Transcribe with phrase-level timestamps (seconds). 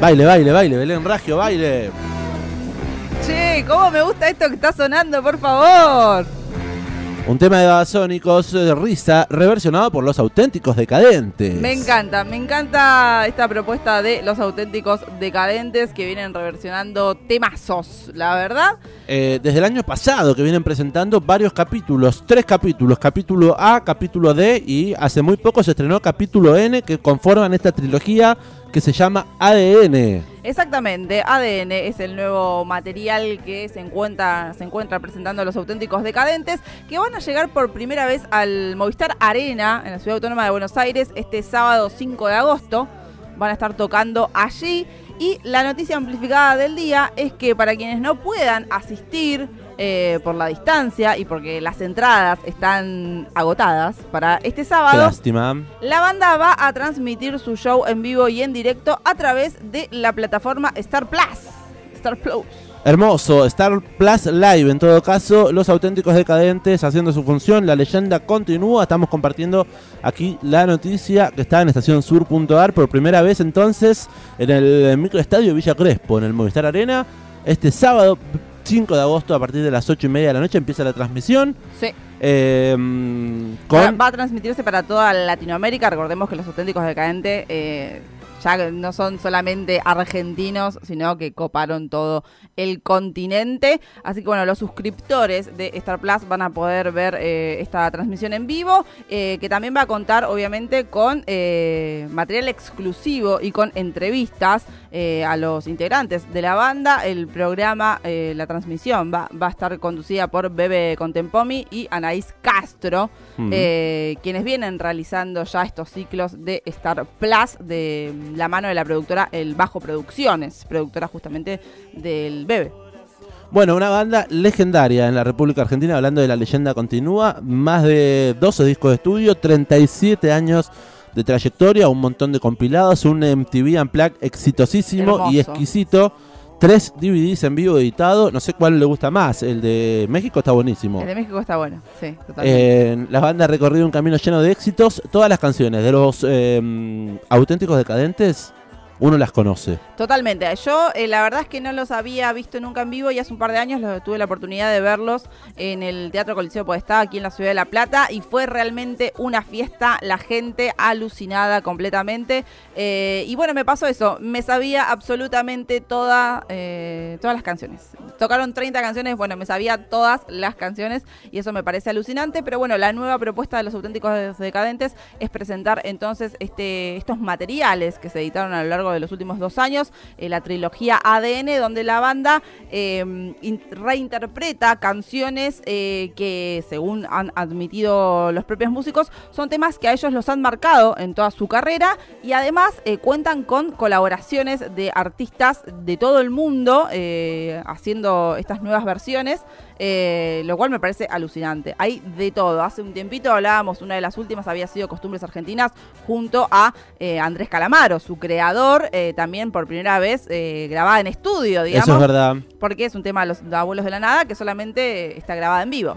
[0.00, 1.90] Baile, baile, baile, Belén Ragio, baile.
[3.26, 6.26] Che, ¿cómo me gusta esto que está sonando, por favor?
[7.28, 11.54] Un tema de Babasónicos, de risa, reversionado por los auténticos decadentes.
[11.54, 18.36] Me encanta, me encanta esta propuesta de los auténticos decadentes que vienen reversionando temazos, la
[18.36, 18.76] verdad.
[19.08, 24.32] Eh, desde el año pasado que vienen presentando varios capítulos, tres capítulos, capítulo A, capítulo
[24.32, 28.38] D y hace muy poco se estrenó capítulo N que conforman esta trilogía
[28.72, 30.24] que se llama ADN.
[30.42, 36.60] Exactamente, ADN es el nuevo material que se encuentra, se encuentra presentando los auténticos decadentes,
[36.88, 40.50] que van a llegar por primera vez al Movistar Arena en la Ciudad Autónoma de
[40.50, 42.86] Buenos Aires este sábado 5 de agosto.
[43.36, 44.86] Van a estar tocando allí.
[45.18, 49.48] Y la noticia amplificada del día es que para quienes no puedan asistir
[49.78, 55.54] eh, por la distancia y porque las entradas están agotadas para este sábado, lástima.
[55.82, 59.88] la banda va a transmitir su show en vivo y en directo a través de
[59.90, 61.50] la plataforma Star Plus.
[61.94, 62.46] Star Plus.
[62.86, 68.20] Hermoso, Star Plus Live en todo caso, los auténticos decadentes haciendo su función, la leyenda
[68.20, 69.66] continúa, estamos compartiendo
[70.02, 75.74] aquí la noticia que está en estacionsur.ar por primera vez entonces en el microestadio Villa
[75.74, 77.04] Crespo, en el Movistar Arena,
[77.44, 78.18] este sábado
[78.66, 80.92] 5 de agosto a partir de las 8 y media de la noche empieza la
[80.92, 81.54] transmisión.
[81.78, 81.88] Sí.
[82.20, 85.90] Eh, Va, con va a transmitirse para toda Latinoamérica.
[85.90, 88.02] Recordemos que los auténticos decadentes eh,
[88.46, 92.22] ya no son solamente argentinos, sino que coparon todo
[92.56, 93.80] el continente.
[94.04, 98.32] Así que bueno, los suscriptores de Star Plus van a poder ver eh, esta transmisión
[98.32, 103.72] en vivo, eh, que también va a contar obviamente con eh, material exclusivo y con
[103.74, 104.64] entrevistas
[105.26, 107.04] a los integrantes de la banda.
[107.04, 113.10] El programa, la transmisión va, va a estar conducida por Bebe Contempomi y Anaís Castro,
[113.36, 119.28] quienes vienen realizando ya estos ciclos de Star Plus de la mano de la productora
[119.32, 121.60] El Bajo Producciones, productora justamente
[121.92, 122.72] del Bebe.
[123.50, 128.36] Bueno, una banda legendaria en la República Argentina, hablando de la leyenda continúa, más de
[128.38, 130.70] 12 discos de estudio, 37 años
[131.14, 136.12] de trayectoria, un montón de compilados, un MTV Unplugged exitosísimo y exquisito,
[136.58, 140.52] tres DVDs en vivo editado, no sé cuál le gusta más, el de México está
[140.52, 141.00] buenísimo.
[141.00, 142.92] El de México está bueno, sí, totalmente.
[142.92, 146.24] Eh, la banda ha recorrido un camino lleno de éxitos, todas las canciones de los
[146.28, 148.52] eh, auténticos decadentes,
[148.98, 149.78] uno las conoce.
[149.96, 150.46] Totalmente.
[150.56, 153.32] Yo eh, la verdad es que no los había visto nunca en vivo y hace
[153.32, 155.24] un par de años los, tuve la oportunidad de verlos
[155.56, 159.12] en el Teatro Coliseo Podestá aquí en la ciudad de La Plata y fue realmente
[159.18, 162.44] una fiesta, la gente alucinada completamente.
[162.74, 167.90] Eh, y bueno, me pasó eso, me sabía absolutamente toda, eh, todas las canciones.
[168.18, 172.58] Tocaron 30 canciones, bueno, me sabía todas las canciones y eso me parece alucinante, pero
[172.58, 178.08] bueno, la nueva propuesta de los auténticos decadentes es presentar entonces este, estos materiales que
[178.08, 181.84] se editaron a lo largo de los últimos dos años, eh, la trilogía ADN, donde
[181.84, 189.78] la banda in- reinterpreta canciones eh, que, según han admitido los propios músicos, son temas
[189.78, 193.72] que a ellos los han marcado en toda su carrera y además eh, cuentan con
[193.72, 196.88] colaboraciones de artistas de todo el mundo
[197.64, 199.40] haciendo estas nuevas versiones.
[199.78, 201.74] lo cual me parece alucinante.
[201.78, 202.62] Hay de todo.
[202.62, 205.72] Hace un tiempito hablábamos, una de las últimas había sido Costumbres Argentinas
[206.06, 206.72] junto a
[207.20, 211.88] Andrés Calamaro, su creador, eh, también por primera vez eh, grabada en estudio, digamos.
[211.88, 212.36] Eso es verdad.
[212.58, 215.70] Porque es un tema de los abuelos de la nada que solamente está grabada en
[215.70, 215.96] vivo.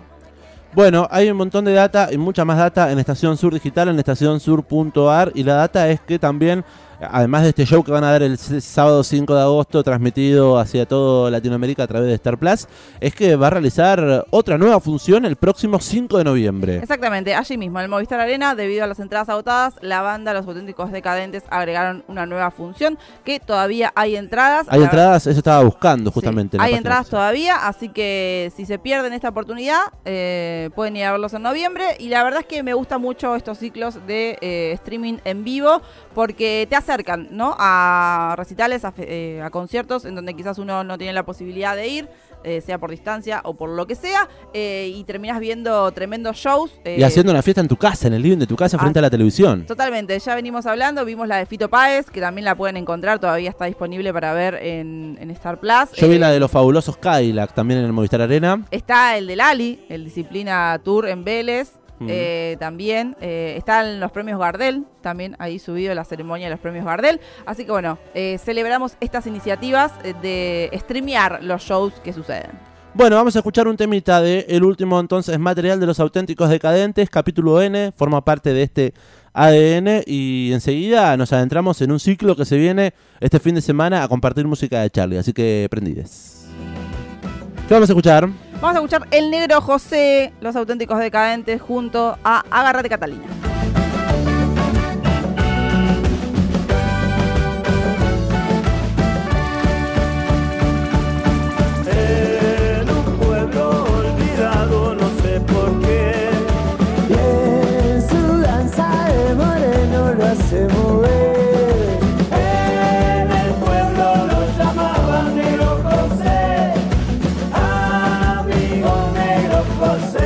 [0.74, 3.98] Bueno, hay un montón de data y mucha más data en Estación Sur Digital, en
[3.98, 6.64] estacionsur.ar y la data es que también,
[7.02, 10.86] además de este show que van a dar el sábado 5 de agosto transmitido hacia
[10.86, 12.68] todo Latinoamérica a través de Star Plus,
[13.00, 16.78] es que va a realizar otra nueva función el próximo 5 de noviembre.
[16.78, 20.48] Exactamente, allí mismo, en el Movistar Arena, debido a las entradas agotadas, la banda Los
[20.48, 24.68] Auténticos Decadentes agregaron una nueva función que todavía hay entradas.
[24.70, 26.58] Hay entradas, eso estaba buscando justamente.
[26.60, 31.34] hay entradas todavía, así que si se pierden esta oportunidad, eh, pueden ir a verlos
[31.34, 31.96] en noviembre.
[32.00, 35.82] Y la verdad es que me gustan mucho estos ciclos de eh, streaming en vivo
[36.14, 37.56] porque te acercan ¿no?
[37.60, 41.88] a recitales, a, eh, a conciertos en donde quizás uno no tiene la posibilidad de
[41.88, 42.10] ir,
[42.44, 46.72] eh, sea por distancia o por lo que sea, eh, y terminas viendo tremendos shows.
[46.86, 49.00] Y eh, haciendo una fiesta en tu casa, en el living de tu casa, frente
[49.00, 49.02] Ah.
[49.02, 49.66] a la televisión.
[49.66, 53.50] Totalmente, ya venimos hablando, vimos la de Fito Páez, que también la pueden encontrar, todavía
[53.50, 55.92] está disponible para ver en, en Star Plus.
[55.96, 58.66] Yo vi Eh, la de los fabulosos Cadillac también en el Movistar Arena.
[58.72, 61.74] Está el del Ali, el Disciplina Tour en Vélez.
[62.08, 66.86] Eh, también eh, están los premios Gardel, también ahí subido la ceremonia de los premios
[66.86, 67.20] Gardel.
[67.46, 69.92] Así que bueno, eh, celebramos estas iniciativas
[70.22, 72.52] de streamear los shows que suceden.
[72.94, 77.10] Bueno, vamos a escuchar un temita de el último entonces material de los auténticos decadentes,
[77.10, 78.94] capítulo N, forma parte de este
[79.34, 84.04] ADN y enseguida nos adentramos en un ciclo que se viene este fin de semana
[84.04, 86.48] a compartir música de Charlie, así que prendides.
[87.68, 88.49] ¿Qué vamos a escuchar?
[88.62, 93.49] Vamos a escuchar El Negro José, Los Auténticos Decadentes, junto a Agarrate Catalina.
[119.90, 120.19] Joseph.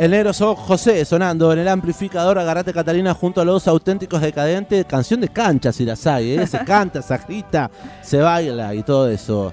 [0.00, 4.86] El negro son José sonando en el amplificador Agarrate Catalina junto a los auténticos decadentes.
[4.86, 6.46] Canción de cancha, si la hay, ¿eh?
[6.46, 7.70] se canta, se agita,
[8.00, 9.52] se baila y todo eso.